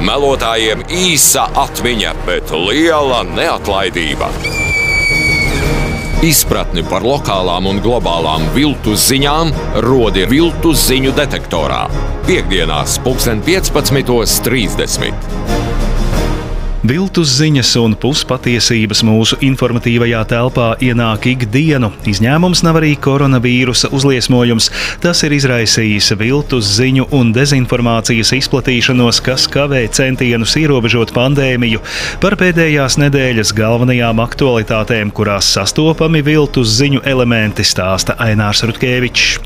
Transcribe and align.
Melotājiem 0.00 0.80
īsa 0.88 1.42
atmiņa, 1.60 2.14
bet 2.24 2.48
liela 2.56 3.20
neatlaidība. 3.28 4.30
Izpratni 6.24 6.80
par 6.84 7.04
lokālām 7.04 7.68
un 7.68 7.80
globālām 7.84 8.46
viltus 8.56 9.04
ziņām 9.08 9.52
rodi 9.84 10.24
viltus 10.28 10.86
ziņu 10.88 11.12
detektorā. 11.16 11.86
Piektdienās, 12.28 12.98
15.30. 13.06 15.59
Viltus 16.80 17.34
ziņas 17.36 17.74
un 17.76 17.92
puspatiesības 18.00 19.02
mūsu 19.04 19.36
informatīvajā 19.44 20.22
telpā 20.30 20.68
ienāk 20.80 21.26
ikdienu. 21.28 21.90
Izņēmums 22.08 22.62
nav 22.64 22.78
arī 22.80 22.94
koronavīrusa 22.96 23.90
uzliesmojums. 23.92 24.70
Tas 25.02 25.20
ir 25.26 25.34
izraisījis 25.36 26.14
viltus 26.16 26.70
ziņu 26.78 27.10
un 27.18 27.34
dezinformācijas 27.36 28.32
izplatīšanos, 28.38 29.20
kas 29.26 29.44
kavē 29.52 29.82
centienus 29.92 30.56
ierobežot 30.56 31.12
pandēmiju. 31.12 31.82
Par 32.22 32.38
pēdējās 32.40 32.96
nedēļas 33.02 33.52
galvenajām 33.60 34.24
aktualitātēm, 34.24 35.12
kurās 35.12 35.52
sastopami 35.52 36.24
viltus 36.24 36.72
ziņu 36.78 37.04
elementi, 37.04 37.60
stāsta 37.60 38.16
Ainārs 38.24 38.64
Rutkevičs. 38.64 39.36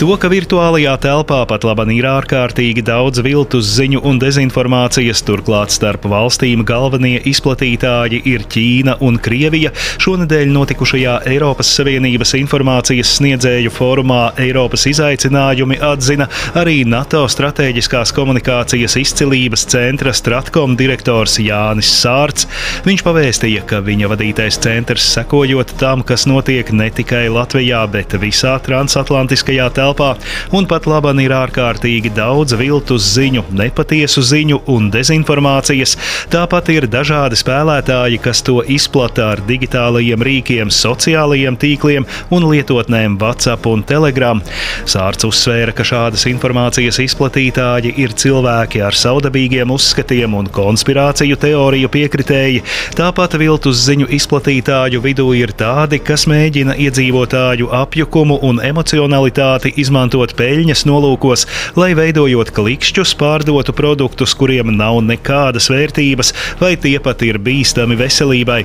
To, 0.00 0.08
ka 0.16 0.32
virtuālajā 0.32 0.96
telpā 1.04 1.42
pat 1.44 1.68
labi 1.68 1.98
ir 1.98 2.08
ārkārtīgi 2.08 2.88
daudz 2.88 3.20
viltus 3.20 3.68
ziņu 3.76 4.00
un 4.08 4.24
dezinformācijas, 4.24 5.20
turklāt 5.28 5.76
starp 5.76 6.08
valstīm 6.08 6.64
galvenie 6.70 7.18
izplatītāji 7.30 8.22
ir 8.30 8.46
Ķīna 8.50 8.96
un 9.06 9.18
Krievija. 9.22 9.72
Šonadēļ 10.02 10.50
notikušajā 10.54 11.16
Eiropas 11.30 11.70
Savienības 11.76 12.34
informācijas 12.38 13.16
sniedzēju 13.18 13.72
fórumā 13.74 14.20
Eiropas 14.40 14.86
izaicinājumi 14.90 15.80
atzina 15.84 16.28
arī 16.58 16.82
NATO 16.88 17.24
strateģiskās 17.30 18.14
komunikācijas 18.16 18.96
izcilības 19.00 19.66
centra 19.70 20.14
Stratkom 20.16 20.76
direktors 20.78 21.38
Jānis 21.42 21.90
Sārts. 22.00 22.46
Viņš 22.86 23.04
pavēstīja, 23.06 23.64
ka 23.70 23.82
viņa 23.86 24.10
vadītais 24.12 24.60
centrs 24.62 25.08
sekojot 25.14 25.74
tam, 25.80 26.04
kas 26.06 26.26
notiek 26.30 26.72
ne 26.76 26.90
tikai 26.94 27.26
Latvijā, 27.32 27.82
bet 27.90 28.14
visā 28.20 28.56
transatlantiskajā 28.64 29.70
telpā, 29.76 30.12
un 30.56 30.68
pat 30.70 30.86
laban 30.90 31.20
ir 31.22 31.34
ārkārtīgi 31.34 32.12
daudz 32.16 32.56
viltus 32.60 33.08
ziņu, 33.14 33.46
nepatiesu 33.56 34.24
ziņu 34.26 34.62
un 34.70 34.90
dezinformācijas. 34.92 35.96
Tāpat 36.32 36.59
Tāpat 36.60 36.74
ir 36.76 36.84
dažādi 36.92 37.38
spēlētāji, 37.40 38.18
kas 38.20 38.42
to 38.44 38.58
izplata 38.68 39.30
ar 39.32 39.40
digitālajiem 39.48 40.20
rīkiem, 40.20 40.68
sociālajiem 40.68 41.56
tīkliem 41.56 42.04
un 42.36 42.44
lietotnēm 42.50 43.14
WhatsApp 43.16 43.64
un 43.70 43.80
Telegram. 43.88 44.42
Sārts 44.84 45.24
uzsvēra, 45.24 45.72
ka 45.72 45.86
šādas 45.88 46.26
informācijas 46.28 46.98
izplatītāji 47.00 47.94
ir 48.04 48.12
cilvēki 48.12 48.82
ar 48.84 48.92
saudabīgiem 48.92 49.72
uzskatiem 49.72 50.36
un 50.36 50.50
konspirāciju 50.52 51.38
teoriju 51.40 51.88
piekritēji. 51.94 52.60
Tāpat 52.98 53.38
viltus 53.40 53.80
ziņu 53.86 54.10
izplatītāju 54.18 55.00
vidū 55.00 55.30
ir 55.40 55.54
tādi, 55.56 55.96
kas 56.04 56.26
mēģina 56.28 56.76
iedzīvotāju 56.76 57.72
apjukumu 57.80 58.36
un 58.50 58.60
emocionalitāti 58.60 59.72
izmantot 59.80 60.36
peļņas 60.36 60.84
nolūkos, 60.92 61.46
lai 61.80 61.94
veidojot 61.96 62.52
klikšķus, 62.52 63.16
pārdotu 63.16 63.72
produktus, 63.80 64.36
kuriem 64.36 64.76
nav 64.76 65.00
nekādas 65.08 65.72
vērtības, 65.72 66.36
vai 66.60 66.74
tie 66.80 66.96
pat 67.02 67.22
ir 67.26 67.38
bīstami 67.42 67.98
veselībai. 68.00 68.60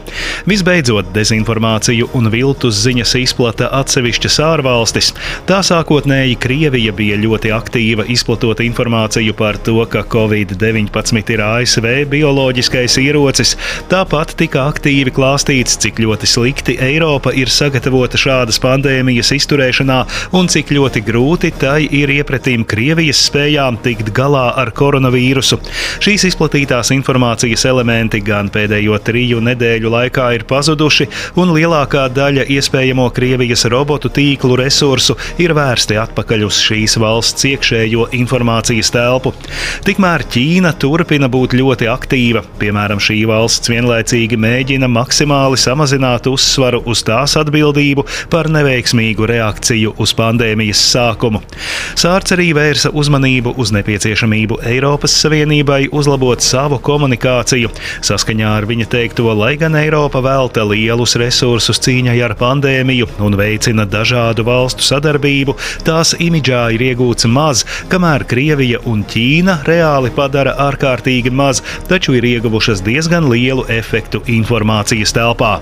Visbeidzot, 0.50 1.12
dezinformāciju 1.16 2.10
un 2.18 2.30
viltus 2.34 2.82
ziņas 2.86 3.16
izplata 3.22 3.70
atsevišķas 3.80 4.40
ārvalstis. 4.46 5.12
Tā 5.50 5.62
sākotnēji 5.66 6.40
Krievija 6.42 6.94
bija 6.96 7.20
ļoti 7.22 7.52
aktīva 7.56 8.08
izplatot 8.12 8.62
informāciju 8.66 9.36
par 9.38 9.60
to, 9.62 9.78
ka 9.90 10.06
Covid-19 10.12 11.34
ir 11.36 11.44
ASV 11.46 11.90
bioloģiskais 12.12 12.98
ierocis. 13.02 13.56
Tāpat 13.92 14.36
tika 14.40 14.66
aktīvi 14.70 15.14
klāstīts, 15.16 15.78
cik 15.82 16.02
ļoti 16.04 16.30
slikti 16.30 16.78
Eiropa 16.82 17.34
ir 17.36 17.52
sagatavota 17.52 18.20
šādas 18.20 18.60
pandēmijas 18.64 19.34
izturēšanā 19.36 20.00
un 20.38 20.50
cik 20.52 20.74
ļoti 20.76 21.04
grūti 21.06 21.52
tai 21.60 21.86
ir 21.90 22.12
iepratīm 22.14 22.66
Krievijas 22.68 23.26
spējām 23.30 23.80
tikt 23.84 24.12
galā 24.16 24.48
ar 24.60 24.72
koronavīrusu. 24.76 25.60
Šīs 26.04 26.28
izplatītās 26.32 26.92
informācijas 26.96 27.66
elementi 27.76 28.22
gan 28.26 28.50
pēdējo 28.54 28.98
triju 29.06 29.42
nedēļu 29.44 29.92
laikā 29.92 30.32
ir 30.38 30.48
pazuduši, 30.50 31.08
un 31.42 31.52
lielākā 31.56 32.08
daļa 32.16 32.48
iespējamo 32.56 33.10
Krievijas 33.16 33.68
robotu 33.72 34.10
tīklu 34.16 34.58
resursu 34.64 35.18
ir 35.42 35.54
vērsti 35.58 36.00
atpakaļ 36.02 36.46
uz 36.48 36.60
šīs 36.64 36.98
valsts 37.02 37.46
iekšējo 37.52 38.08
informācijas 38.18 38.92
telpu. 38.96 39.34
Tikmēr 39.86 40.26
Ķīna 40.32 40.72
turpina 40.80 41.30
būt 41.32 41.56
ļoti 41.60 41.90
aktīva. 41.92 42.44
Piemēram, 42.62 43.02
šī 43.04 43.22
valsts 43.30 43.72
vienlaicīgi 43.72 44.40
mēģina 44.40 44.90
maksimāli 44.92 45.60
samazināt 45.60 46.30
uzsvaru 46.32 46.82
uz 46.90 47.04
tās 47.06 47.36
atbildību 47.40 48.06
par 48.32 48.50
neveiksmīgu 48.54 49.28
reakciju 49.30 49.96
uz 50.02 50.16
pandēmijas 50.18 50.82
sākumu. 50.94 51.44
Sārts 52.00 52.36
arī 52.36 52.52
vērsa 52.56 52.92
uzmanību 52.96 53.56
uz 53.62 53.74
nepieciešamību 53.76 54.62
Eiropas 54.72 55.16
Savienībai 55.22 55.86
uzlabot 55.96 56.44
savu 56.44 56.80
komunikāciju 56.84 57.65
inflāciju. 57.66 58.04
Saskaņā 58.06 58.50
ar 58.60 58.66
viņa 58.70 58.88
teikto, 58.90 59.34
lai 59.34 59.56
gan 59.58 59.76
Eiropa 59.76 60.22
velta 60.22 60.64
lielus 60.64 61.16
resursus 61.16 61.80
cīņai 61.80 62.18
ar 62.24 62.36
pandēmiju 62.38 63.08
un 63.20 63.36
veicina 63.36 63.86
dažādu 63.86 64.46
valstu 64.46 64.84
sadarbību, 64.84 65.56
tās 65.86 66.16
imidžā 66.20 66.74
ir 66.76 66.82
iegūts 66.92 67.28
maz, 67.28 67.66
kamēr 67.90 68.26
Krievija 68.26 68.80
un 68.86 69.04
Ķīna 69.04 69.64
reāli 69.66 70.12
padara 70.16 70.56
ārkārtīgi 70.70 71.32
maz, 71.32 71.64
taču 71.90 72.16
ir 72.16 72.26
ieguvušas 72.26 72.84
diezgan 72.86 73.30
lielu 73.30 73.66
efektu 73.70 74.22
informācijas 74.28 75.14
telpā. 75.16 75.62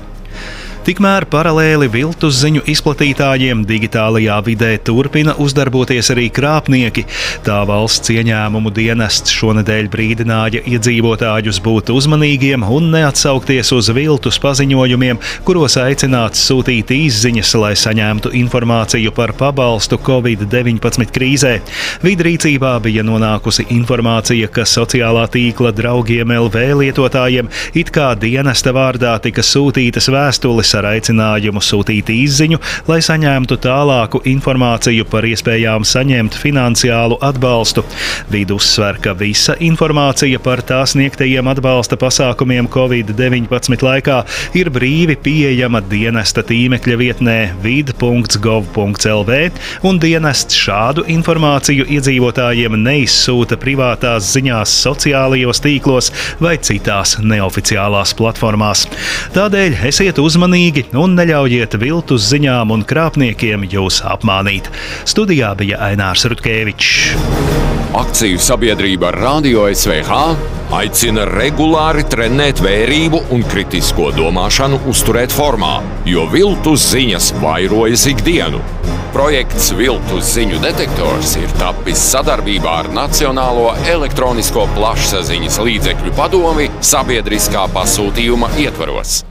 Tikmēr 0.83 1.23
paralēli 1.31 1.87
viltus 1.87 2.41
ziņu 2.41 2.65
izplatītājiem 2.67 3.61
digitālajā 3.63 4.35
vidē 4.43 4.71
turpina 4.83 5.31
uzdarboties 5.39 6.09
arī 6.11 6.25
krāpnieki. 6.27 7.05
Tā 7.45 7.61
valsts 7.69 8.11
ieņēmumu 8.11 8.73
dienests 8.75 9.31
šonadēļ 9.31 9.87
brīdināja 9.93 10.59
iedzīvotājus 10.67 11.61
būt 11.63 11.91
uzmanīgiem 11.95 12.65
un 12.67 12.89
neatsaukties 12.97 13.71
uz 13.77 13.91
viltus 13.95 14.41
paziņojumiem, 14.43 15.21
kuros 15.47 15.77
aicināts 15.79 16.43
sūtīt 16.49 16.91
izziņas, 16.97 17.53
lai 17.63 17.71
saņemtu 17.79 18.33
informāciju 18.41 19.15
par 19.15 19.31
pabalstu 19.39 20.01
Covid-19 20.03 21.15
krīzē. 21.15 21.53
Vidrīcībā 22.03 22.73
bija 22.83 23.07
nonākusi 23.07 23.69
informācija, 23.77 24.51
ka 24.51 24.67
sociālā 24.67 25.29
tīkla 25.31 25.71
draugiem 25.79 26.35
LV 26.41 26.67
lietotājiem 26.83 27.47
it 27.71 27.95
kā 27.95 28.11
dienesta 28.19 28.75
vārdā 28.75 29.15
tika 29.23 29.47
sūtītas 29.47 30.11
vēstules 30.11 30.72
ar 30.79 30.89
aicinājumu 30.93 31.61
sūtīt 31.63 32.09
izziņu, 32.13 32.59
lai 32.89 32.99
saņemtu 33.05 33.57
tālāku 33.63 34.21
informāciju 34.29 35.05
par 35.09 35.27
iespējām 35.27 35.85
saņemt 35.87 36.37
finansiālu 36.39 37.17
atbalstu. 37.23 37.83
Vidu 38.33 38.57
uzsver, 38.59 38.99
ka 39.03 39.13
visa 39.17 39.55
informācija 39.63 40.39
par 40.43 40.63
tās 40.65 40.93
sniegtajiem 40.93 41.47
atbalsta 41.51 41.97
pasākumiem 41.99 42.67
Covid-19 42.73 43.83
laikā 43.85 44.19
ir 44.59 44.69
brīvi 44.73 45.17
pieejama 45.23 45.81
dienesta 45.89 46.43
tīmekļa 46.45 46.97
vietnē 46.99 47.37
vid.gov.lv, 47.63 49.39
un 49.89 50.01
dienests 50.03 50.59
šādu 50.63 51.05
informāciju 51.13 51.87
iedzīvotājiem 51.97 52.77
neizsūta 52.83 53.57
privātās 53.61 54.31
ziņās, 54.35 54.77
sociālajos 54.85 55.63
tīklos 55.63 56.11
vai 56.43 56.55
citās 56.63 57.17
neoficiālās 57.23 58.13
platformās. 58.17 58.85
Tādēļ 59.35 59.79
esiet 59.89 60.19
uzmanīgi 60.21 60.62
uzmanīgi 60.63 60.95
un 60.95 61.15
neļaujiet 61.17 61.75
viltus 61.79 62.29
ziņām 62.31 62.71
un 62.71 62.83
krāpniekiem 62.87 63.65
jūs 63.67 64.01
apmānīt. 64.05 64.69
Studijā 65.05 65.55
bija 65.55 65.79
Ainārs 65.79 66.25
Rutkevičs. 66.25 67.17
Akciju 67.93 68.39
sabiedrība 68.39 69.11
Radio 69.11 69.67
SVH 69.69 70.19
aicina 70.73 71.25
regulāri 71.27 72.05
trenēt 72.09 72.61
vērību 72.63 73.25
un 73.35 73.43
kritisko 73.43 74.11
domāšanu 74.15 74.79
uzturēt 74.89 75.31
formā, 75.35 75.81
jo 76.05 76.25
viltus 76.31 76.87
ziņas 76.93 77.33
vairojas 77.43 78.07
ikdienu. 78.09 78.63
Projekts 79.13 79.67
Viltus 79.77 80.31
ziņu 80.33 80.57
detektors 80.63 81.35
ir 81.37 81.51
tapis 81.59 82.01
sadarbībā 82.15 82.79
ar 82.79 82.89
Nacionālo 82.95 83.75
elektronisko 83.91 84.65
plašsaziņas 84.73 85.59
līdzekļu 85.67 86.15
padomi 86.17 86.71
sabiedriskā 86.81 87.67
pasūtījuma 87.75 88.49
ietvaros. 88.63 89.21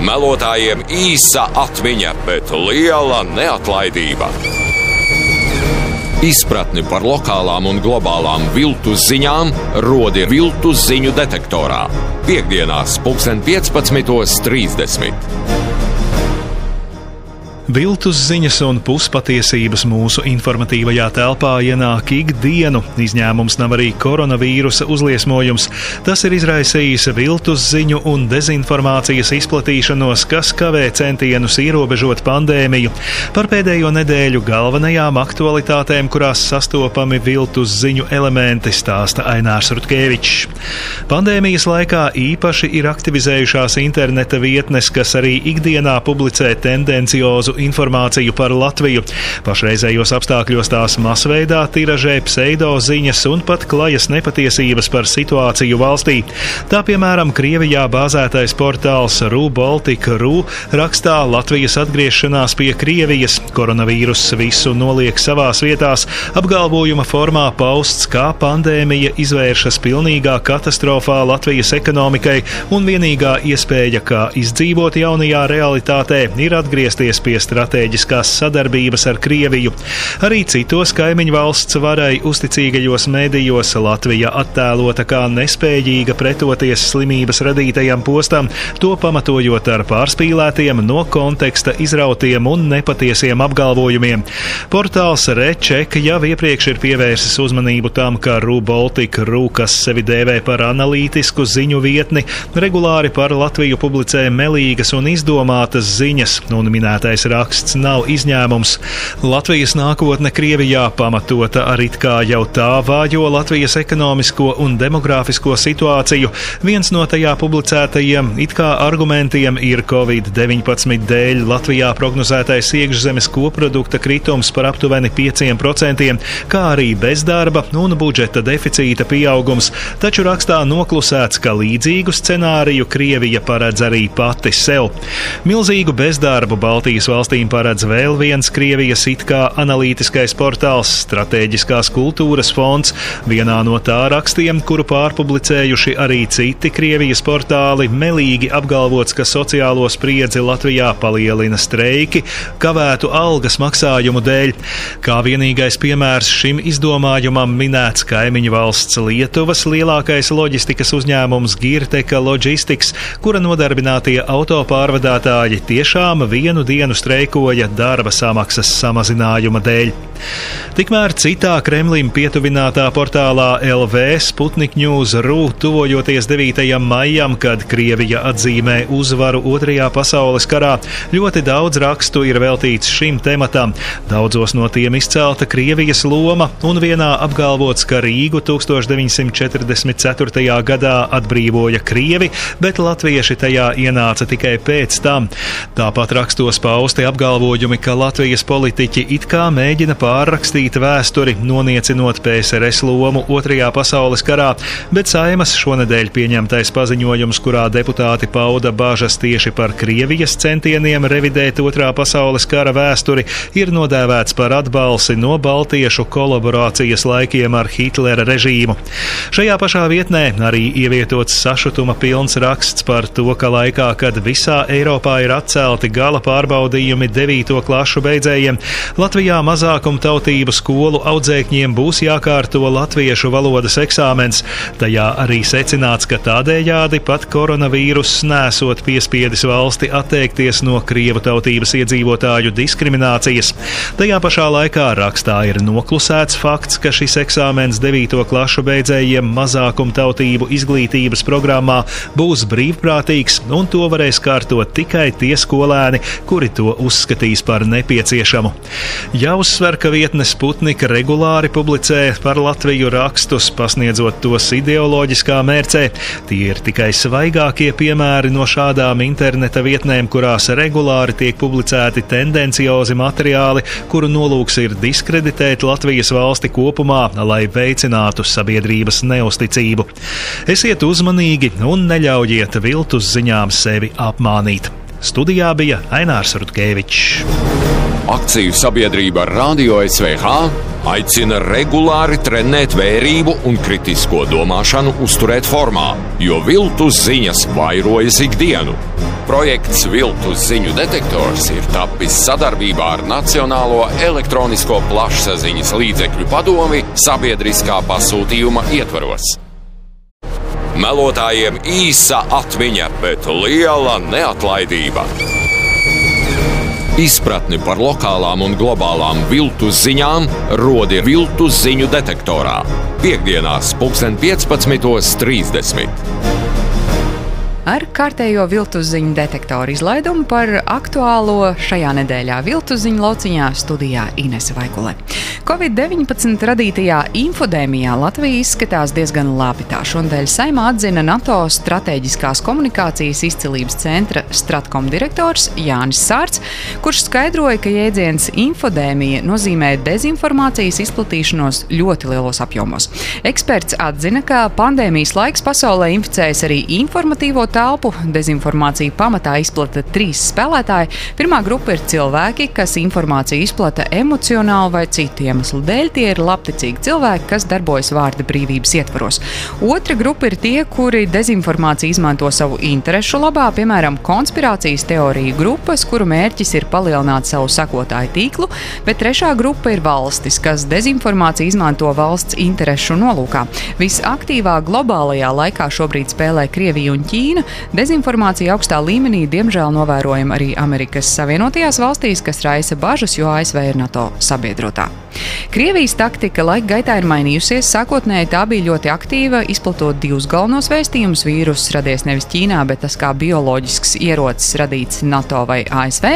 Melotājiem 0.00 0.80
īsa 0.88 1.42
atmiņa, 1.60 2.14
bet 2.24 2.48
liela 2.56 3.20
neatlaidība. 3.28 4.30
Izpratni 6.24 6.80
par 6.84 7.04
lokālām 7.04 7.66
un 7.68 7.80
globālām 7.84 8.46
viltus 8.56 9.04
ziņām 9.08 9.52
rodi 9.86 10.24
viltus 10.28 10.86
ziņu 10.88 11.12
detektorā. 11.16 11.86
Piektdienās, 12.28 12.98
15.30. 13.06 15.69
Viltus 17.70 18.18
ziņas 18.26 18.56
un 18.66 18.78
puspatiesības 18.82 19.84
mūsu 19.86 20.24
informatīvajā 20.26 21.04
telpā 21.14 21.52
ienāk 21.62 22.08
ikdienu. 22.16 22.80
Izņēmums 22.98 23.60
nav 23.60 23.76
arī 23.76 23.92
koronavīrusa 24.00 24.88
uzliesmojums. 24.90 25.68
Tas 26.06 26.24
ir 26.26 26.34
izraisījis 26.34 27.06
viltus 27.14 27.68
ziņu 27.70 28.00
un 28.10 28.24
dezinformācijas 28.30 29.30
izplatīšanos, 29.36 30.24
kas 30.32 30.50
kavē 30.58 30.88
centienus 30.98 31.60
ierobežot 31.62 32.24
pandēmiju. 32.26 32.90
Par 33.36 33.46
pēdējo 33.52 33.92
nedēļu 34.00 34.42
galvenajām 34.48 35.20
aktualitātēm, 35.22 36.10
kurās 36.10 36.42
sastopami 36.50 37.22
viltus 37.22 37.76
ziņu 37.84 38.08
elementi, 38.10 38.74
stāsta 38.74 39.28
Ainārs 39.36 39.70
Rutkevičs. 39.76 40.48
Pandēmijas 41.12 41.68
laikā 41.70 42.02
īpaši 42.18 42.72
ir 42.80 42.90
aktivizējušās 42.90 43.78
interneta 43.84 44.42
vietnes, 44.42 44.90
kas 44.90 45.14
arī 45.22 45.36
ikdienā 45.54 46.00
publicē 46.02 46.56
tendenciozu 46.66 47.59
informāciju 47.64 48.34
par 48.36 48.54
Latviju. 48.54 49.04
Pašreizējos 49.46 50.14
apstākļos 50.16 50.72
tās 50.72 50.96
masveidā 51.02 51.62
tiražē 51.72 52.18
pseido 52.26 52.72
ziņas 52.80 53.24
un 53.30 53.44
pat 53.46 53.66
klajas 53.70 54.08
nepatiesības 54.12 54.90
par 54.92 55.08
situāciju 55.08 55.80
valstī. 55.80 56.20
Tā 56.70 56.82
piemēram 56.86 57.32
Krievijā 57.36 57.86
bāzētais 57.90 58.54
portāls 58.58 59.20
RU-Baltica.ru 59.30 60.44
rakstā 60.76 61.16
Latvijas 61.30 61.76
atgriešanās 61.80 62.56
pie 62.58 62.72
Krievijas, 62.78 63.38
koronavīrus 63.56 64.22
visu 64.38 64.74
noliek 64.76 65.18
savās 65.20 65.62
vietās, 65.64 66.06
apgalvojuma 66.38 67.04
formā 67.08 67.46
pausts, 67.56 68.06
kā 68.10 68.30
pandēmija 68.40 69.14
izvēršas 69.20 69.80
pilnīgā 69.84 70.36
katastrofā 70.46 71.20
Latvijas 71.28 71.72
ekonomikai 71.76 72.38
un 72.74 72.86
vienīgā 72.88 73.38
iespēja, 73.50 74.02
kā 74.06 74.26
izdzīvot 74.38 74.98
jaunajā 75.00 75.44
realitātē, 75.50 76.22
ir 76.40 76.56
atgriezties 76.58 77.22
pie 77.24 77.38
stratēģiskās 77.44 78.32
sadarbības 78.40 79.06
ar 79.10 79.20
Krieviju. 79.22 79.72
Arī 80.26 80.42
citos 80.48 80.94
kaimiņu 80.96 81.34
valsts 81.34 81.78
varai 81.80 82.20
uzticīgajos 82.26 83.08
mēdījos 83.12 83.74
Latvija 83.80 84.32
attēlota 84.42 85.06
kā 85.08 85.24
nespējīga 85.32 86.16
pretoties 86.18 86.84
slimības 86.92 87.42
radītajam 87.46 88.04
postam, 88.06 88.50
to 88.80 88.92
pamatojot 89.00 89.68
ar 89.72 89.84
pārspīlētiem, 89.88 90.82
no 90.86 91.04
konteksta 91.10 91.74
izrautiem 91.82 92.46
un 92.50 92.68
nepatiesiem 92.72 93.40
apgalvojumiem. 93.46 94.24
Portāls 94.72 95.28
Reček 95.36 95.96
jau 96.02 96.18
iepriekš 96.26 96.70
ir 96.72 96.80
pievērsis 96.82 97.38
uzmanību 97.42 97.92
tam, 97.96 98.18
ka 98.20 98.38
RūBaltika 98.42 99.24
RU, 99.28 99.46
kas 99.54 99.74
sevi 99.84 100.04
dēvē 100.06 100.40
par 100.46 100.64
analītisku 100.68 101.46
ziņu 101.48 101.80
vietni, 101.84 102.24
regulāri 102.54 103.12
par 103.14 103.34
Latviju 103.36 103.78
publicē 103.80 104.26
melīgas 104.34 104.92
un 104.96 105.08
izdomātas 105.10 105.88
ziņas, 106.00 106.36
un 106.56 106.70
minētais 106.72 107.26
raksts 107.30 107.76
nav 107.78 108.08
izņēmums. 108.10 108.76
Latvijas 109.22 109.76
nākotne 109.78 110.32
Krievijā 110.34 110.86
pamatota 110.96 111.64
ar 111.70 111.80
it 111.82 111.98
kā 112.02 112.20
jau 112.26 112.42
tā 112.46 112.68
vājo 112.86 113.28
Latvijas 113.32 113.76
ekonomisko 113.80 114.54
un 114.64 114.76
demogrāfisko 114.80 115.56
situāciju. 115.60 116.30
Viens 116.66 116.92
no 116.94 117.04
tajā 117.08 117.36
publicētajiem 117.40 118.34
it 118.42 118.54
kā 118.58 118.72
argumentiem 118.84 119.58
ir 119.64 119.84
Covid-19 119.90 121.06
dēļ 121.10 121.44
Latvijā 121.48 121.90
prognozētais 121.98 122.72
iekšzemes 122.80 123.30
koprodukta 123.32 124.00
kritums 124.02 124.50
par 124.54 124.70
aptuveni 124.70 125.10
5%, 125.16 126.10
kā 126.50 126.64
arī 126.74 126.92
bezdarba 126.98 127.64
un 127.80 127.96
budžeta 127.98 128.42
deficīta 128.44 129.06
pieaugums, 129.08 129.70
taču 130.02 130.24
rakstā 130.26 130.60
noklusēts, 130.68 131.40
ka 131.42 131.54
līdzīgu 131.56 132.14
scenāriju 132.14 132.88
Krievija 132.90 133.42
paredz 133.44 133.84
arī 133.86 134.06
pati 134.16 134.52
sev. 134.54 134.90
Milzīgu 135.48 135.94
bezdarbu 135.96 136.58
Baltijas 136.60 137.08
valstīm 137.20 137.50
paredz 137.52 137.84
vēl 137.84 138.14
viens 138.16 138.48
Krievijas 138.48 139.02
it 139.10 139.26
kā 139.28 139.50
analītiskais 139.60 140.32
portāls- 140.38 140.88
Stratēģiskās 141.04 141.90
kultūras 141.92 142.48
fonds. 142.54 142.94
Vienā 143.28 143.58
no 143.66 143.76
tā 143.78 144.08
rakstiem, 144.08 144.62
kuru 144.64 144.84
pārpublicējuši 144.88 145.96
arī 146.00 146.26
citi 146.28 146.70
Krievijas 146.70 147.20
portāli, 147.20 147.90
melīgi 147.92 148.48
apgalvots, 148.50 149.12
ka 149.12 149.22
sociālo 149.28 149.84
spriedzi 149.90 150.40
Latvijā 150.40 150.94
palielina 150.96 151.58
streiki, 151.60 152.22
kavētu 152.58 153.12
algas 153.12 153.58
maksājumu 153.58 154.22
dēļ. 154.24 154.54
Kā 155.02 155.20
vienīgais 155.20 155.76
piemērs 155.76 156.30
šim 156.30 156.58
izdomājumam 156.64 157.52
minēts 157.52 158.06
kaimiņu 158.06 158.50
valsts 158.50 158.96
Lietuvas 158.96 159.66
lielākais 159.66 160.30
loģistikas 160.30 160.94
uzņēmums 160.96 161.58
Girteka 161.60 162.18
Logistics, 162.18 162.94
kura 163.20 163.40
nodarbinātie 163.40 164.22
autopārvadātāji 164.24 165.60
tiešām 165.68 166.24
vienu 166.30 166.64
dienu 166.64 166.94
streikoja 167.10 167.66
darba 167.74 168.12
samaksas 168.14 168.70
samazinājuma 168.78 169.58
dēļ. 169.66 169.90
Tikmēr 170.76 171.12
citā 171.18 171.62
Kremlim 171.64 172.10
pietuvinātā 172.14 172.84
portālā 172.94 173.58
LV 173.66 174.18
Sputnik 174.22 174.76
News 174.78 175.14
RU 175.24 175.50
tuvojoties 175.58 176.28
9. 176.30 176.78
maijam, 176.84 177.34
kad 177.40 177.64
Krievija 177.68 178.20
atzīmē 178.30 178.86
uzvaru 178.94 179.40
Otrajā 179.50 179.88
pasaules 179.92 180.46
karā, 180.50 180.78
ļoti 181.10 181.42
daudz 181.44 181.76
rakstu 181.82 182.22
ir 182.28 182.38
veltīts 182.42 182.88
šim 182.92 183.18
tematam. 183.24 183.72
Daudzos 184.10 184.54
no 184.54 184.68
tiem 184.72 184.94
izcelta 185.00 185.44
Krievijas 185.50 186.04
loma, 186.06 186.50
un 186.62 186.80
vienā 186.84 187.10
apgalvots, 187.26 187.82
ka 187.88 187.96
Rīgu 188.04 188.40
1944. 188.46 190.62
gadā 190.70 190.96
atbrīvoja 191.18 191.80
Krievi, 191.82 192.28
bet 192.62 192.74
latvieši 192.78 193.34
tajā 193.40 193.66
ienāca 193.80 194.24
tikai 194.30 194.56
pēc 194.62 195.00
tam. 195.02 195.28
Tāpat 195.74 196.08
rakstos 196.20 196.56
pausti 196.62 196.99
apgalvojumi, 197.08 197.78
ka 197.82 197.94
Latvijas 197.98 198.42
politiķi 198.46 199.02
it 199.14 199.24
kā 199.30 199.46
mēģina 199.54 199.94
pārrakstīt 199.98 200.76
vēsturi, 200.80 201.34
noniecinot 201.42 202.20
PSRS 202.24 202.84
lomu 202.86 203.22
Otrajā 203.32 203.70
pasaules 203.74 204.22
karā, 204.26 204.50
bet 204.94 205.10
Saimas 205.10 205.54
šonadēļ 205.58 206.10
pieņemtais 206.14 206.70
paziņojums, 206.76 207.40
kurā 207.42 207.64
deputāti 207.72 208.28
pauda 208.30 208.70
bažas 208.76 209.16
tieši 209.22 209.52
par 209.56 209.72
Krievijas 209.80 210.36
centieniem 210.40 211.08
revidēt 211.10 211.58
Otrā 211.64 211.88
pasaules 211.96 212.44
kara 212.50 212.74
vēsturi, 212.76 213.24
ir 213.58 213.72
nodēvēts 213.74 214.36
par 214.38 214.54
atbalsi 214.58 215.16
no 215.16 215.38
Baltiešu 215.40 216.06
kolaborācijas 216.12 217.06
laikiem 217.08 217.58
ar 217.58 217.70
Hitlera 217.72 218.28
režīmu. 218.28 218.78
Šajā 219.34 219.58
pašā 219.62 219.86
vietnē 219.90 220.26
arī 220.50 220.66
ievietots 220.84 221.40
sašutuma 221.42 221.96
pilns 221.98 222.36
raksts 222.40 222.86
par 222.86 223.08
to, 223.08 223.28
ka 223.34 223.50
laikā, 223.50 223.90
kad 223.98 224.20
visā 224.24 224.62
Eiropā 224.70 225.20
ir 225.24 225.34
atcelti 225.34 225.90
gala 225.90 226.20
pārbaudījumi 226.24 226.89
9. 226.98 227.62
klašu 227.66 228.02
beidzējiem, 228.02 228.58
Latvijā 228.98 229.38
mazākumtautību 229.46 230.54
skolu 230.54 231.00
audzēkņiem 231.06 231.74
būs 231.76 232.02
jākārto 232.02 232.64
latviešu 232.66 233.30
valodas 233.30 233.78
eksāmens. 233.80 234.42
Tajā 234.80 235.06
arī 235.22 235.40
secināts, 235.46 236.08
ka 236.10 236.18
tādējādi 236.24 237.00
pat 237.06 237.26
koronavīruss 237.30 238.24
nesot 238.26 238.82
piespiedis 238.86 239.44
valsti 239.46 239.90
atteikties 239.94 240.62
no 240.66 240.80
krievu 240.82 241.22
tautības 241.24 241.76
iedzīvotāju 241.78 242.52
diskriminācijas. 242.56 243.52
Tajā 244.00 244.20
pašā 244.22 244.48
laikā 244.56 244.90
rakstā 244.98 245.38
ir 245.50 245.60
noklusēts 245.64 246.38
fakts, 246.40 246.80
ka 246.82 246.92
šis 246.94 247.18
eksāmens 247.22 247.80
9. 247.82 248.18
klašu 248.30 248.64
beidzējiem 248.66 249.30
mazākumtautību 249.36 250.50
izglītības 250.56 251.24
programmā 251.26 251.82
būs 252.18 252.46
brīvprātīgs, 252.50 253.40
un 253.54 253.68
to 253.70 253.86
varēs 253.92 254.20
kārtot 254.22 254.74
tikai 254.76 255.10
tie 255.20 255.34
skolēni, 255.38 256.00
kuri 256.28 256.50
to 256.56 256.74
uzskatīs 256.80 257.42
par 257.46 257.64
nepieciešamu. 257.68 258.52
Jāuzsver, 259.20 259.76
ka 259.80 259.92
vietne 259.92 260.24
Sputnika 260.26 260.88
regulāri 260.90 261.50
publicē 261.52 262.02
par 262.22 262.40
Latviju 262.40 262.90
rakstus, 262.92 263.50
pasniedzot 263.56 264.20
tos 264.24 264.50
ideoloģiskā 264.56 265.40
mērcē. 265.46 265.84
Tie 266.28 266.40
ir 266.50 266.60
tikai 266.64 266.90
svaigākie 266.96 267.70
piemēri 267.76 268.32
no 268.34 268.46
šādām 268.48 269.04
interneta 269.04 269.62
vietnēm, 269.66 270.08
kurās 270.10 270.50
regulāri 270.56 271.16
tiek 271.20 271.38
publicēti 271.40 272.04
tendenciozi 272.10 272.96
materiāli, 272.98 273.64
kuru 273.92 274.10
nolūks 274.10 274.60
ir 274.64 274.76
diskreditēt 274.80 275.64
Latvijas 275.66 276.12
valsti 276.16 276.50
kopumā, 276.54 277.02
lai 277.24 277.44
veicinātu 277.50 278.26
sabiedrības 278.26 279.02
neusticību. 279.06 279.86
Esiet 280.50 280.84
uzmanīgi 280.86 281.54
un 281.66 281.88
neļaujiet 281.90 282.60
viltus 282.64 283.12
ziņām 283.14 283.52
sevi 283.54 283.92
apmānīt. 284.00 284.70
Studijā 285.00 285.54
bija 285.56 285.80
Ainārs 285.90 286.34
Rutkevičs. 286.36 287.24
Akciju 288.10 288.52
sabiedrība 288.52 289.24
Radio 289.24 289.78
SVH 289.88 290.32
aicina 290.90 291.38
regulāri 291.40 292.18
trenēt 292.24 292.74
vērību 292.76 293.36
un 293.48 293.56
kritisko 293.64 294.24
domāšanu 294.28 294.96
uzturēt 295.04 295.48
formā, 295.48 295.94
jo 296.20 296.40
viltus 296.44 297.00
ziņas 297.06 297.46
vairojas 297.56 298.20
ikdienu. 298.24 298.76
Projekts 299.30 299.84
Viltus 299.88 300.48
ziņu 300.50 300.72
detektors 300.76 301.50
ir 301.54 301.68
tapis 301.70 302.16
sadarbībā 302.26 302.88
ar 302.96 303.04
Nacionālo 303.06 303.84
elektronisko 304.04 304.80
plašsaziņas 304.90 305.76
līdzekļu 305.80 306.26
padomi 306.32 306.82
sabiedriskā 306.98 307.78
pasūtījuma 307.88 308.66
ietvaros. 308.74 309.36
Melotājiem 310.80 311.58
īsa 311.68 312.22
atmiņa, 312.32 312.86
bet 313.02 313.26
liela 313.28 313.98
neatlaidība. 314.00 315.02
Izpratni 317.00 317.58
par 317.60 317.78
lokālām 317.80 318.42
un 318.46 318.54
globālām 318.60 319.20
viltus 319.28 319.82
ziņām 319.84 320.28
rodi 320.60 321.00
viltus 321.04 321.60
ziņu 321.66 321.86
detektorā. 321.92 322.62
Piektdienās, 323.04 323.74
15.30 323.80 326.19
ar 327.70 327.84
kārtējo 327.94 328.44
viltus 328.50 328.88
ziņu 328.90 329.12
detektoru 329.14 329.70
izlaidumu 329.74 330.24
par 330.28 330.50
aktuālo 330.60 331.52
šajā 331.60 331.92
nedēļā 332.00 332.40
viltus 332.46 332.82
ziņu 332.82 333.02
lauciņā 333.04 333.50
studijā 333.58 334.08
Inese 334.18 334.56
Vaikulē. 334.56 334.96
Covid-19 335.46 336.42
radītajā 336.50 336.98
infodēmijā 337.20 337.94
Latvija 338.00 338.40
izskatās 338.42 338.94
diezgan 338.96 339.32
labi. 339.38 339.66
Tā 339.70 339.82
šonadēļ 339.86 340.26
saimā 340.30 340.66
atzina 340.72 341.04
NATO 341.06 341.36
strateģiskās 341.50 342.42
komunikācijas 342.46 343.22
izcilības 343.28 343.78
centra 343.84 344.24
Stratkom 344.34 344.90
direktors 344.90 345.48
Jānis 345.58 346.02
Sārts, 346.02 346.42
kurš 346.82 347.04
skaidroja, 347.06 347.60
ka 347.62 347.70
jēdziens 347.70 348.30
infodēmija 348.34 349.22
nozīmē 349.26 349.76
dezinformācijas 349.86 350.82
izplatīšanos 350.86 351.64
ļoti 351.70 352.10
lielos 352.10 352.42
apjomos. 352.42 352.90
Eksperts 353.26 353.78
atzina, 353.78 354.24
ka 354.26 354.42
pandēmijas 354.58 355.14
laiks 355.18 355.46
pasaulē 355.46 355.92
inficējas 355.98 356.44
arī 356.48 356.62
informatīvo 356.80 357.46
telpu. 357.60 357.92
Dezinformāciju 358.14 358.94
pamatā 358.96 359.36
izplata 359.42 359.82
trīs 359.94 360.22
spēlētāji. 360.30 360.90
Pirmā 361.18 361.40
grupa 361.44 361.74
ir 361.74 361.82
cilvēki, 361.90 362.50
kas 362.56 362.76
informāciju 362.80 363.44
izplata 363.44 363.86
emocionāli 363.94 364.74
vai 364.76 364.84
citu 364.92 365.26
iemeslu 365.28 365.60
dēļ. 365.66 365.90
Tie 365.94 366.06
ir 366.12 366.22
labticīgi 366.22 366.84
cilvēki, 366.86 367.28
kas 367.30 367.46
darbojas 367.50 367.92
vārda 367.96 368.24
brīvības 368.26 368.74
ietvaros. 368.80 369.20
Otra 369.66 369.96
grupa 369.98 370.30
ir 370.30 370.36
tie, 370.40 370.56
kuri 370.70 371.04
dezinformāciju 371.10 371.94
izmanto 371.94 372.30
savu 372.34 372.58
interesu 372.64 373.20
labā, 373.20 373.48
piemēram, 373.56 373.98
konspirācijas 374.06 374.86
teoriju 374.88 375.36
grupas, 375.38 375.84
kuru 375.88 376.06
mērķis 376.10 376.54
ir 376.60 376.68
palielināt 376.72 377.28
savu 377.28 377.50
sekotāju 377.52 378.14
tīklu, 378.16 378.50
bet 378.86 379.00
trešā 379.02 379.34
grupa 379.38 379.74
ir 379.74 379.84
valstis, 379.84 380.40
kas 380.42 380.66
dezinformāciju 380.70 381.52
izmanto 381.52 381.90
valsts 381.96 382.38
interesu 382.40 382.96
nolūkā. 383.00 383.44
Visaktīvāk 383.80 384.68
globālajā 384.70 385.32
laikā 385.42 385.68
šobrīd 385.74 386.14
spēlē 386.14 386.46
Krievija 386.52 386.94
un 386.94 387.04
Ķīna, 387.10 387.44
Dezinformācija 387.76 388.54
augstā 388.56 388.80
līmenī 388.84 389.26
diemžēl 389.30 389.70
novērojama 389.74 390.36
arī 390.36 390.50
Amerikas 390.58 391.10
Savienotajās 391.16 391.80
valstīs, 391.82 392.24
kas 392.24 392.42
raisa 392.46 392.78
bažas, 392.80 393.18
jo 393.18 393.30
ASV 393.30 393.62
ir 393.70 393.80
NATO 393.80 394.10
sabiedrotā. 394.18 394.90
Krievijas 395.50 395.96
taktika 395.98 396.44
laika 396.46 396.76
gaitā 396.76 396.94
ir 397.00 397.06
mainījusies. 397.10 397.66
Sākotnēji 397.74 398.28
tā 398.30 398.44
bija 398.48 398.68
ļoti 398.68 398.90
aktīva, 398.92 399.40
izplatot 399.50 399.98
divus 400.02 400.28
galvenos 400.30 400.70
vēstījumus. 400.70 401.24
Vīruss 401.26 401.72
radies 401.74 402.04
nevis 402.06 402.28
Ķīnā, 402.30 402.60
bet 402.68 402.84
tas 402.84 402.96
kā 403.00 403.10
bioloģisks 403.18 403.96
ierocis 403.98 404.54
radīts 404.60 405.02
NATO 405.02 405.42
vai 405.48 405.64
ASV, 405.64 406.06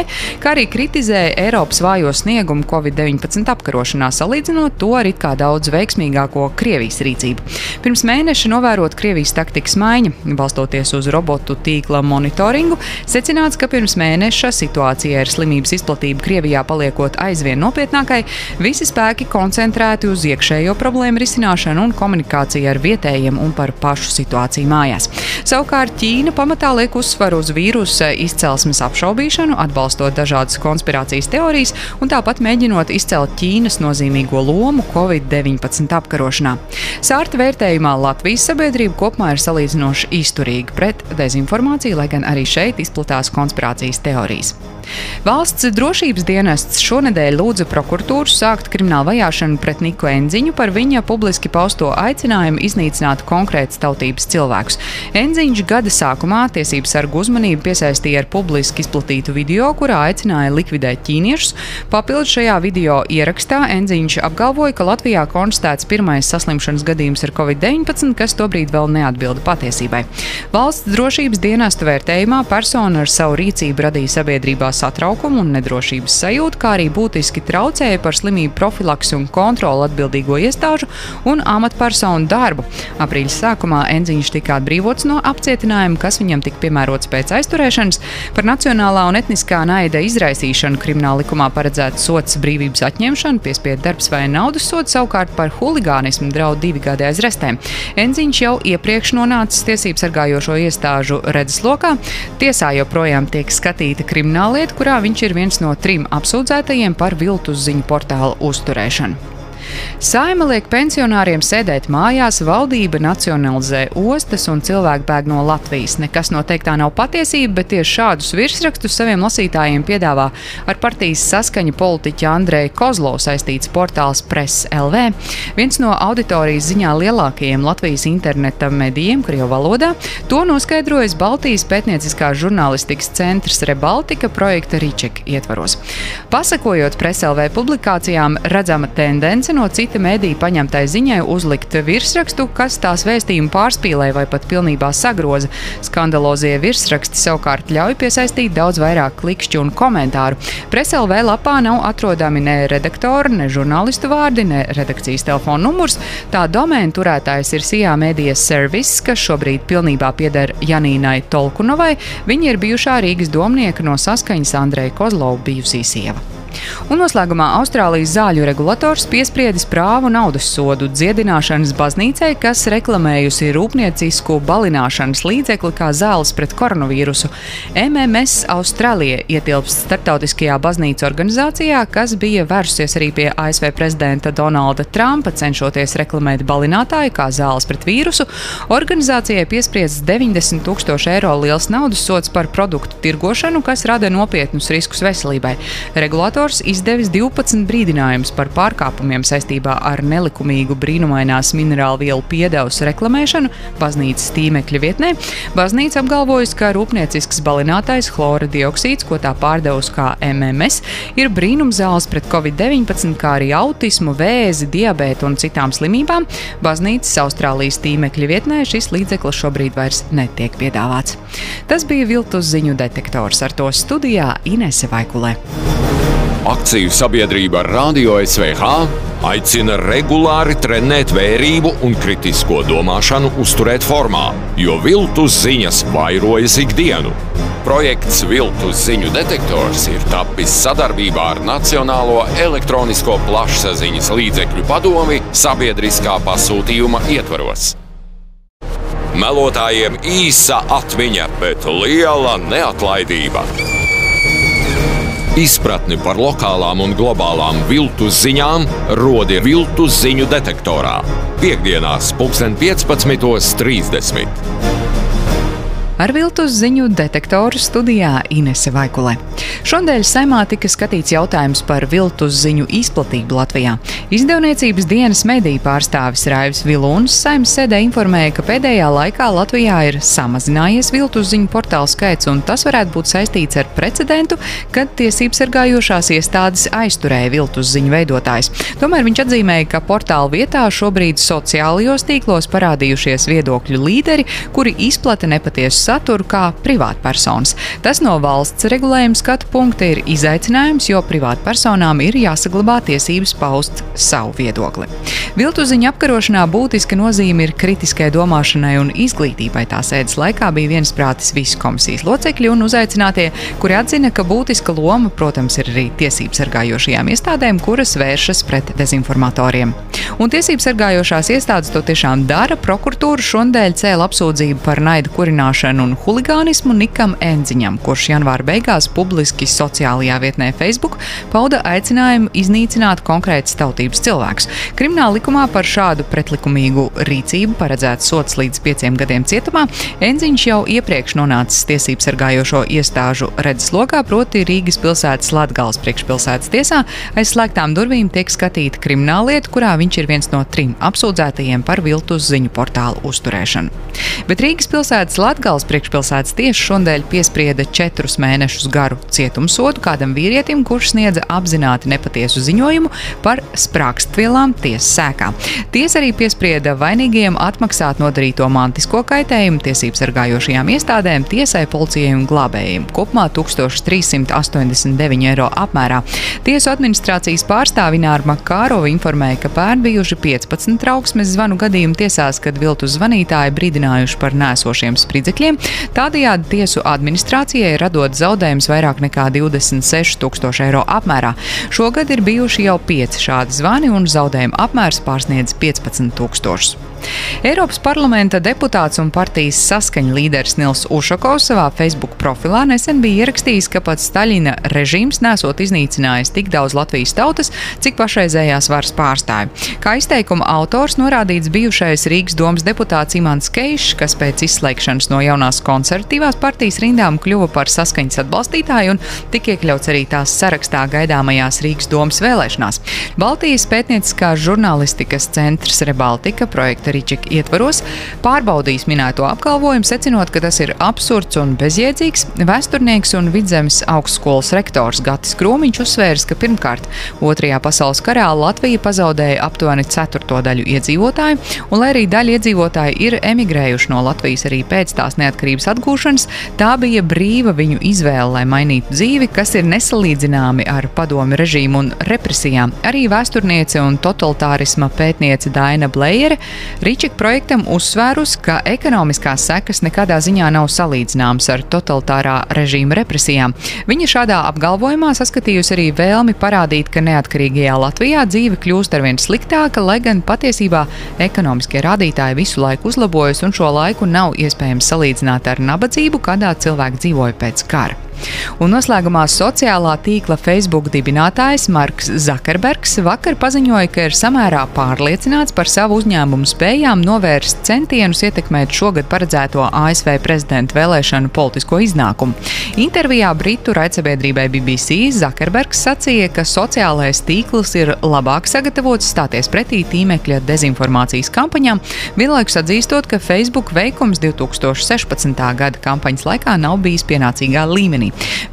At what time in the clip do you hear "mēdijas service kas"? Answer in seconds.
157.99-159.21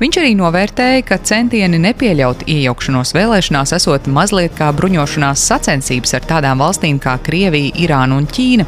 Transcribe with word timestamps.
Viņš 0.02 0.18
arī 0.22 0.32
novērtēja, 0.38 1.02
ka 1.06 1.18
centieni 1.22 1.78
nepieļaut 1.82 2.46
iejaukšanos 2.50 3.14
vēlēšanās 3.16 3.74
esot 3.76 4.08
mazliet 4.12 4.54
kā 4.58 4.70
bruņošanās 4.76 5.44
sacensības 5.50 6.16
ar 6.18 6.26
tādām 6.28 6.62
valstīm 6.62 7.00
kā 7.02 7.16
Krievija, 7.24 7.74
Irāna 7.84 8.18
un 8.20 8.28
Ķīna. 8.30 8.66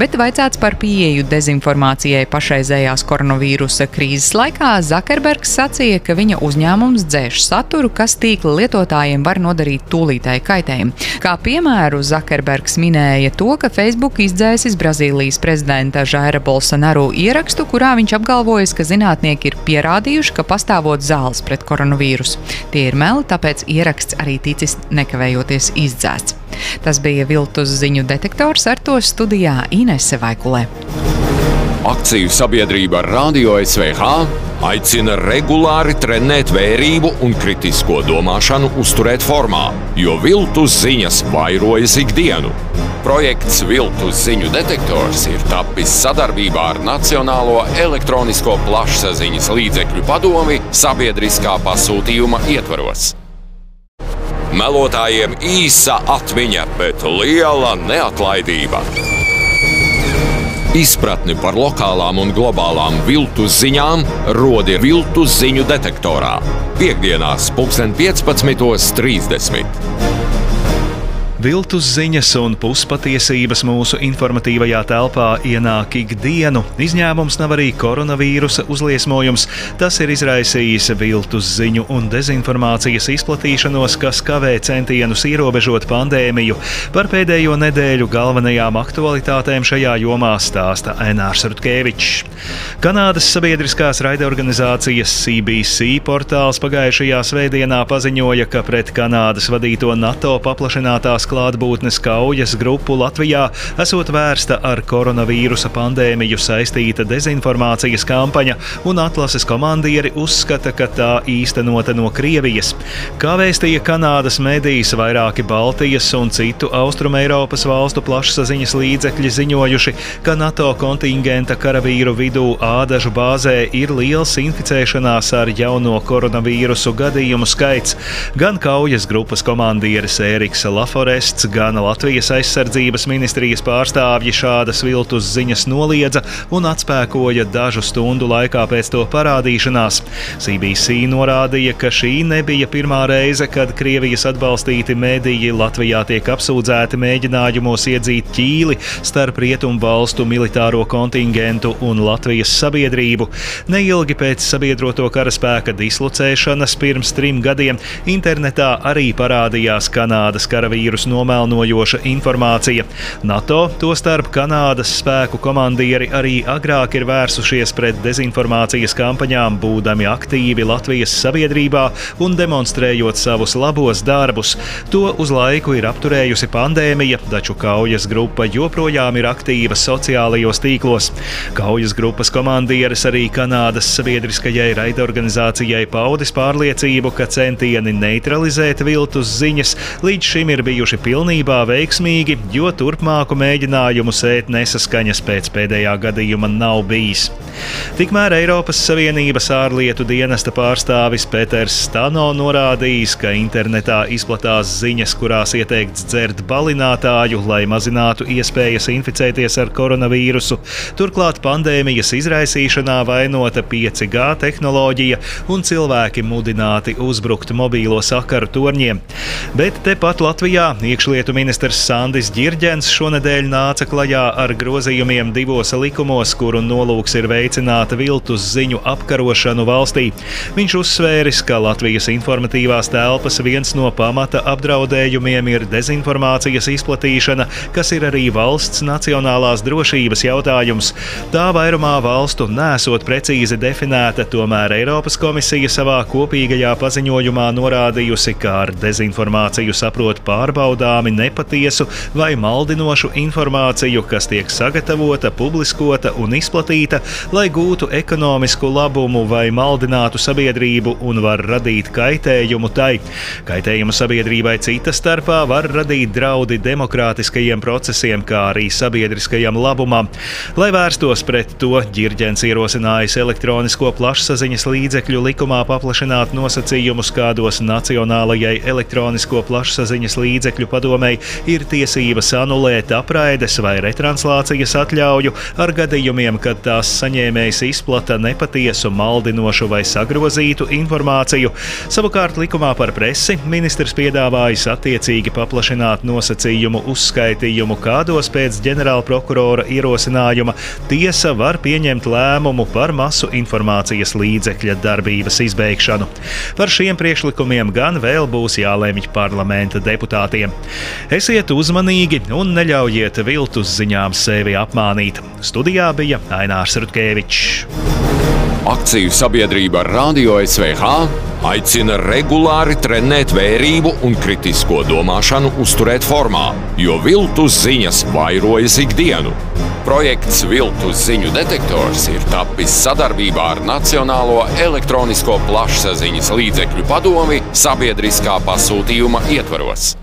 Bet 0.00 0.16
vaicāts 0.20 0.60
par 0.60 0.76
pieeju 0.80 1.26
dezinformācijai 1.30 2.26
pašreizējās 2.30 3.04
koronavīrusa 3.08 3.88
krīzes 3.92 4.34
laikā, 4.38 4.72
Zakerbergs 4.86 5.52
sacīja, 5.58 6.00
ka 6.04 6.16
viņa 6.18 6.40
uzņēmums 6.44 7.06
dzēš 7.10 7.42
saturu, 7.44 7.90
kas 7.92 8.16
tīkla 8.20 8.56
lietotājiem 8.62 9.24
var 9.26 9.40
nodarīt 9.42 9.88
tūlītēju 9.92 10.44
kaitējumu. 10.46 11.08
Kā 11.22 11.34
piemēru 11.42 12.02
Zakerbergs 12.06 12.78
minēja 12.80 13.32
to, 13.36 13.50
ka 13.60 13.70
Facebook 13.72 14.20
izdzēsis 14.22 14.76
Brazīlijas 14.80 15.40
prezidenta 15.42 16.04
Žaira 16.08 16.40
Bolsonaru 16.44 17.10
ierakstu, 17.16 17.66
kurā 17.70 17.92
viņš 17.98 18.16
apgalvojas, 18.18 18.74
ka 18.76 18.86
zinātnieki 18.86 19.50
ir 19.50 19.56
pierādījuši, 19.66 20.19
ka 20.36 20.44
pastāvot 20.44 21.00
zāles 21.00 21.40
pret 21.46 21.64
koronavīrusu. 21.64 22.36
Tie 22.74 22.84
ir 22.90 22.98
meli, 23.00 23.24
tāpēc 23.30 23.64
ieraksts 23.72 24.18
arī 24.20 24.36
ticis 24.44 24.76
nekavējoties 24.92 25.72
izdzēsts. 25.80 26.36
Tas 26.84 27.00
bija 27.00 27.24
viltus 27.24 27.72
ziņu 27.80 28.04
detektors 28.04 28.68
ar 28.68 28.82
to 28.84 28.98
studijā 29.00 29.62
Inese 29.72 30.20
Vaikulē. 30.20 30.66
Akciju 31.88 32.28
sabiedrība 32.28 33.00
Radio 33.08 33.56
SVH 33.64 34.49
aicina 34.66 35.14
regulāri 35.16 35.94
trenēt 36.00 36.52
vērību 36.52 37.14
un 37.24 37.32
kritisko 37.40 38.00
domāšanu 38.04 38.74
uzturēt 38.80 39.24
formā, 39.24 39.70
jo 39.96 40.18
viltus 40.20 40.76
ziņas 40.82 41.22
vairojas 41.32 41.96
ikdienu. 42.02 42.52
Projekts 43.00 43.62
Viltus 43.64 44.18
ziņu 44.26 44.50
detektors 44.52 45.24
ir 45.30 45.40
tapis 45.48 45.92
sadarbībā 46.02 46.66
ar 46.74 46.80
Nacionālo 46.84 47.62
elektronisko 47.80 48.58
plašsaziņas 48.66 49.48
līdzekļu 49.56 50.04
padomi 50.08 50.58
sabiedriskā 50.82 51.56
pasūtījuma 51.64 52.42
ietvaros. 52.52 53.14
Melotājiem 54.52 55.38
īsa 55.46 56.02
atmiņa, 56.18 56.66
bet 56.76 57.06
liela 57.06 57.72
neatlaidība. 57.80 58.84
Izpratni 60.70 61.34
par 61.34 61.56
lokālām 61.58 62.20
un 62.22 62.28
globālām 62.30 63.00
viltus 63.02 63.56
ziņām 63.58 64.04
rodi 64.36 64.76
viltus 64.78 65.34
ziņu 65.40 65.64
detektorā. 65.66 66.36
Piektdienās, 66.78 67.50
15.30. 67.58 70.09
Viltus 71.40 71.86
ziņas 71.94 72.34
un 72.36 72.52
puspatiesības 72.60 73.62
mūsu 73.64 73.96
informatīvajā 74.04 74.80
telpā 74.90 75.28
ienāk 75.48 75.94
ikdienu. 76.02 76.60
Izņēmums 76.84 77.38
nav 77.40 77.54
arī 77.54 77.70
koronavīrusa 77.80 78.66
uzliesmojums. 78.68 79.46
Tas 79.80 79.96
ir 80.04 80.12
izraisījis 80.12 80.90
viltus 81.00 81.48
ziņu 81.56 81.86
un 81.96 82.10
dezinformācijas 82.12 83.08
izplatīšanos, 83.14 83.96
kas 84.02 84.20
kavē 84.26 84.50
centienus 84.60 85.24
ierobežot 85.30 85.86
pandēmiju. 85.88 86.58
Par 86.92 87.08
pēdējo 87.08 87.56
nedēļu 87.62 88.10
galvenajām 88.12 88.76
aktualitātēm 88.82 89.64
šajā 89.64 89.96
jomā 90.04 90.34
stāsta 90.44 90.98
Ainārs 91.00 91.46
Rutkevičs. 91.48 92.10
Kanādas 92.84 93.30
sabiedriskās 93.32 94.02
raidorganizācijas 94.04 95.16
CBC 95.22 95.88
portāls 96.04 96.60
pagājušajā 96.60 97.24
svētdienā 97.32 97.80
paziņoja, 97.88 98.50
ka 98.52 98.64
pret 98.68 98.92
Kanādas 98.92 99.48
vadīto 99.48 99.96
NATO 99.96 100.36
paplašinātās 100.44 101.29
klātbūtnes 101.30 102.00
kaujas 102.02 102.56
grupu 102.58 102.96
Latvijā 102.98 103.46
esot 103.80 104.10
vērsta 104.14 104.58
ar 104.66 104.82
koronavīrusa 104.86 105.70
pandēmiju 105.74 106.38
saistīta 106.40 107.06
dezinformācijas 107.08 108.04
kampaņa, 108.08 108.56
un 108.90 109.00
atlases 109.02 109.46
komandieri 109.48 110.12
uzskata, 110.18 110.72
ka 110.76 110.88
tā 110.96 111.10
īstenota 111.30 111.94
no 111.96 112.10
Krievijas. 112.14 112.72
Kā 113.22 113.36
vēstīja 113.40 113.82
Kanādas 113.86 114.40
medijas, 114.42 114.92
vairāki 114.98 115.44
Baltijas 115.46 116.08
un 116.18 116.32
citu 116.34 116.70
Austrumēropas 116.74 117.66
valstu 117.68 118.02
plašsaziņas 118.06 118.74
līdzekļi 118.80 119.32
ziņojuši, 119.38 119.94
ka 120.26 120.36
NATO 120.38 120.70
kontingenta 120.80 121.56
karavīru 121.60 122.16
vidū 122.18 122.46
ādažu 122.64 123.12
bāzē 123.14 123.56
ir 123.76 123.94
liels 123.94 124.34
inficēšanās 124.40 125.32
ar 125.38 125.52
jauno 125.54 125.98
koronavīrusu 126.06 126.94
gadījumu 126.98 127.48
skaits. 127.48 127.96
Gan 128.40 128.58
kaujas 128.62 129.06
grupas 129.10 129.44
komandieris 129.46 130.20
Ēriks 130.24 130.66
Lafore 130.70 131.19
Prests, 131.20 131.44
gan 131.52 131.76
Latvijas 131.76 132.30
aizsardzības 132.32 133.02
ministrijas 133.10 133.60
pārstāvji 133.60 134.32
šādas 134.32 134.78
viltus 134.80 135.26
ziņas 135.34 135.66
noliedza 135.68 136.22
un 136.48 136.64
atspēkoja 136.64 137.44
dažu 137.52 137.82
stundu 137.84 138.24
laikā 138.30 138.62
pēc 138.70 138.88
to 138.94 139.02
parādīšanās. 139.12 139.98
CBC 140.40 140.96
norādīja, 141.12 141.74
ka 141.76 141.90
šī 141.92 142.22
nebija 142.24 142.64
pirmā 142.72 143.02
reize, 143.10 143.44
kad 143.52 143.74
Krievijas 143.76 144.24
atbalstīti 144.30 144.96
mediji 144.96 145.50
Latvijā 145.52 146.00
tiek 146.08 146.30
apsūdzēti 146.36 146.96
mēģinājumos 147.04 147.84
iedzīt 147.92 148.32
ķīli 148.38 148.78
starp 148.80 149.42
rietumu 149.44 149.76
valstu 149.84 150.24
militāro 150.24 150.86
kontingentu 150.88 151.74
un 151.84 152.00
Latvijas 152.06 152.54
sabiedrību. 152.62 153.28
Neilgi 153.68 154.16
pēc 154.24 154.48
sabiedroto 154.54 155.10
karaspēka 155.12 155.76
dislocēšanas 155.84 156.78
pirms 156.80 157.12
trim 157.12 157.44
gadiem 157.44 157.84
internetā 158.08 158.72
arī 158.94 159.10
parādījās 159.20 159.92
Kanādas 159.92 160.48
karavīrus 160.48 161.09
nomelnojoša 161.10 162.02
informācija. 162.10 162.86
NATO, 163.26 163.64
tostarp 163.80 164.30
Kanādas 164.34 164.92
spēku 165.00 165.40
komandieri, 165.42 166.08
arī 166.14 166.40
agrāk 166.48 166.96
ir 166.98 167.06
vērsušies 167.08 167.74
pret 167.76 167.98
dezinformācijas 168.04 168.94
kampaņām, 168.98 169.58
būdami 169.62 170.06
aktīvi 170.10 170.66
Latvijas 170.66 171.14
sabiedrībā 171.22 171.86
un 172.24 172.36
demonstrējot 172.38 173.18
savus 173.20 173.56
labos 173.58 174.04
darbus. 174.06 174.56
To 174.94 175.10
uz 175.20 175.32
laiku 175.34 175.74
ir 175.78 175.88
apturējusi 175.90 176.50
pandēmija, 176.52 177.20
taču 177.30 177.56
kaujas 177.58 178.06
grupa 178.10 178.46
joprojām 178.48 179.18
ir 179.20 179.28
aktīva 179.30 179.78
sociālajos 179.78 180.62
tīklos. 180.62 181.10
Kaujas 181.58 181.94
grupas 181.96 182.32
komandieris 182.32 183.06
arī 183.10 183.26
Kanādas 183.32 183.88
sabiedriskajai 183.96 184.70
raidorganizācijai 184.78 185.84
paudis 185.90 186.32
pārliecību, 186.36 187.12
ka 187.16 187.28
centieni 187.30 187.94
neutralizēt 187.96 188.84
viltus 188.86 189.34
ziņas 189.40 189.76
līdz 190.06 190.32
šim 190.34 190.54
ir 190.54 190.64
bijuši 190.66 190.99
pilnībā 191.04 191.62
veiksmīgi, 191.70 192.36
jo 192.54 192.70
turpmāku 192.72 193.36
mēģinājumu 193.38 194.12
sēt 194.14 194.50
nesaskaņas 194.52 195.22
pēc 195.26 195.50
pēdējā 195.54 195.96
gadījuma 196.04 196.50
nav 196.52 196.84
bijis. 196.90 197.28
Tikmēr 197.98 198.32
Eiropas 198.38 198.78
Savienības 198.86 199.50
ārlietu 199.52 200.06
dienesta 200.08 200.52
pārstāvis 200.54 201.26
Peters 201.28 201.74
Stano 201.86 202.30
norādījis, 202.36 203.16
ka 203.20 203.32
internetā 203.36 203.98
izplatās 204.14 204.70
ziņas, 204.80 205.14
kurās 205.20 205.52
ieteikts 205.58 206.06
dzert 206.08 206.40
balinātāju, 206.48 207.42
lai 207.50 207.62
mazinātu 207.68 208.24
iespējas 208.30 208.88
inficēties 208.94 209.58
ar 209.60 209.72
koronavīrusu. 209.76 210.60
Turklāt 210.96 211.42
pandēmijas 211.44 212.14
izraisīšanā 212.16 213.00
vainota 213.08 213.64
5G 213.66 214.28
tehnoloģija 214.44 215.20
un 215.52 215.66
cilvēki 215.66 216.24
mudināti 216.24 216.96
uzbrukt 217.00 217.52
mobīlo 217.56 218.00
sakaru 218.04 218.48
torņiem. 218.54 219.02
Bet 219.58 219.82
tepat 219.84 220.24
Latvijā 220.24 220.70
Iekšlietu 220.80 221.34
ministrs 221.36 221.82
Sandis 221.84 222.30
Girģens 222.34 222.88
šonadēļ 222.94 223.48
nāca 223.50 223.86
klajā 223.88 224.24
ar 224.40 224.54
grozījumiem 224.56 225.34
divos 225.36 225.74
likumos, 225.76 226.32
kuru 226.38 226.62
nolūks 226.64 227.18
ir 227.20 227.28
veicināt 227.50 227.94
viltus 227.98 228.44
ziņu 228.54 228.80
apkarošanu 228.84 229.64
valstī. 229.66 230.10
Viņš 230.56 230.74
uzsvēris, 230.80 231.42
ka 231.42 231.58
Latvijas 231.58 232.08
informatīvās 232.12 232.90
telpas 232.90 233.40
viens 233.42 233.74
no 233.74 233.90
pamata 233.90 234.42
apdraudējumiem 234.46 235.48
ir 235.50 235.66
dezinformācijas 235.70 236.68
izplatīšana, 236.70 237.48
kas 237.74 237.92
ir 237.92 238.06
arī 238.06 238.28
valsts 238.30 238.82
nacionālās 238.82 239.64
drošības 239.66 240.24
jautājums. 240.24 240.92
Tā 241.32 241.50
vairumā 241.56 241.96
valstu 242.02 242.46
nesot 242.46 243.04
precīzi 243.04 243.58
definēta, 243.58 244.24
tomēr 244.30 244.76
Eiropas 244.78 245.18
komisija 245.18 245.68
savā 245.68 246.00
kopīgajā 246.10 246.76
paziņojumā 246.80 247.50
norādījusi, 247.58 248.36
ka 248.38 248.60
ar 248.64 248.74
dezinformāciju 248.78 249.74
saprot 249.74 250.22
pārbaudīt 250.26 250.80
caurskatāmi 250.80 251.10
nepatiesu 251.14 251.86
vai 252.14 252.34
maldinošu 252.36 253.10
informāciju, 253.14 254.02
kas 254.08 254.28
tiek 254.28 254.50
sagatavota, 254.50 255.30
publiskota 255.30 256.12
un 256.18 256.34
izplatīta, 256.34 257.00
lai 257.32 257.39
gūtu 257.48 257.88
ekonomisku 257.94 258.68
labumu 258.68 259.22
vai 259.30 259.46
maldinātu 259.54 260.18
sabiedrību 260.20 260.96
un 261.06 261.20
var 261.24 261.40
radīt 261.46 261.88
kaitējumu 261.94 262.68
tai. 262.76 262.98
Kaitējumu 263.48 263.94
sabiedrībai 263.96 264.56
cita 264.60 264.92
starpā 264.92 265.38
var 265.48 265.68
radīt 265.70 266.12
draudi 266.12 266.58
demokrātiskajiem 266.60 267.62
procesiem, 267.64 268.24
kā 268.26 268.50
arī 268.50 268.66
sabiedriskajam 268.74 269.56
labumam. 269.56 270.10
Lai 270.60 270.68
vērstos 270.74 271.24
pret 271.24 271.54
to, 271.62 271.72
ģirģents 271.96 272.44
ierosinājis 272.48 273.16
elektronisko 273.22 273.94
plašsaziņas 273.96 274.66
līdzekļu 274.66 275.24
likumā 275.30 275.62
paplašināt 275.70 276.34
nosacījumus, 276.36 277.12
kādos 277.16 277.62
Nacionālajai 277.64 278.58
elektronisko 278.74 279.44
plašsaziņas 279.48 280.18
līdzekļu 280.20 280.68
padomei 280.70 281.14
ir 281.50 281.64
tiesības 281.70 282.34
anulēt 282.42 282.92
apraides 282.96 283.60
vai 283.62 283.78
retranslācijas 283.84 284.76
atļauju 284.82 285.34
ar 285.60 285.74
gadījumiem, 285.80 286.40
kad 286.42 286.60
tās 286.66 286.90
saņēmējs 287.20 287.60
izplata 287.66 288.16
nepatiesu, 288.18 288.88
maldinošu 288.90 289.68
vai 289.68 289.82
sagrozītu 289.84 290.68
informāciju. 290.72 291.50
Savukārt 291.92 292.38
likumā 292.40 292.72
par 292.78 292.92
presi 292.96 293.36
ministrs 293.50 293.92
piedāvājis 293.96 294.66
attiecīgi 294.72 295.32
paplašināt 295.34 296.04
nosacījumu 296.08 296.80
uzskaitījumu, 296.88 297.76
kādos 297.82 298.30
pēc 298.32 298.60
ģenerāla 298.64 299.04
prokurora 299.04 299.66
ierosinājuma 299.68 300.54
tiesa 300.88 301.34
var 301.36 301.58
pieņemt 301.60 302.08
lēmumu 302.08 302.66
par 302.72 302.94
masu 302.96 303.28
informācijas 303.36 304.14
līdzekļa 304.16 304.78
darbības 304.80 305.40
izbeigšanu. 305.44 306.08
Par 306.56 306.72
šiem 306.72 306.96
priekšlikumiem 306.96 307.74
gan 307.76 308.00
vēl 308.00 308.28
būs 308.30 308.56
jālemj 308.62 309.10
parlamenta 309.12 309.82
deputātiem. 309.82 310.54
Esiet 311.12 311.52
uzmanīgi 311.52 312.22
un 312.32 312.54
neļaujiet 312.56 313.20
viltus 313.28 313.76
ziņām 313.76 314.16
sevi 314.16 314.56
apmānīt. 314.56 315.20
Studijā 315.44 315.90
bija 315.96 316.20
Ainārs 316.40 316.78
Rutkevičs. 317.10 317.66
Akciju 318.66 319.10
sabiedrība 319.10 319.82
Radio 319.82 320.38
SVH 320.46 320.84
aicina 321.42 321.96
regulāri 321.96 322.76
trenēt 322.76 323.32
vērību 323.34 323.94
un 324.06 324.14
kritisko 324.20 324.82
domāšanu 324.86 325.54
uzturēt 325.62 326.04
formā, 326.06 326.50
jo 326.78 326.98
viltus 327.02 327.56
ziņas 327.64 328.04
vairojas 328.14 328.76
ikdienu. 328.84 329.32
Projekts 329.80 330.44
Viltus 330.44 331.06
ziņu 331.08 331.32
detektors 331.34 332.04
ir 332.12 332.20
tapis 332.30 332.74
sadarbībā 332.84 333.46
ar 333.54 333.62
Nacionālo 333.64 334.44
elektronisko 334.60 335.38
plašsaziņas 335.48 336.30
līdzekļu 336.36 336.84
padomi 336.92 337.40
sabiedriskā 337.64 338.36
pasūtījuma 338.44 339.24
ietvaros. 339.32 339.94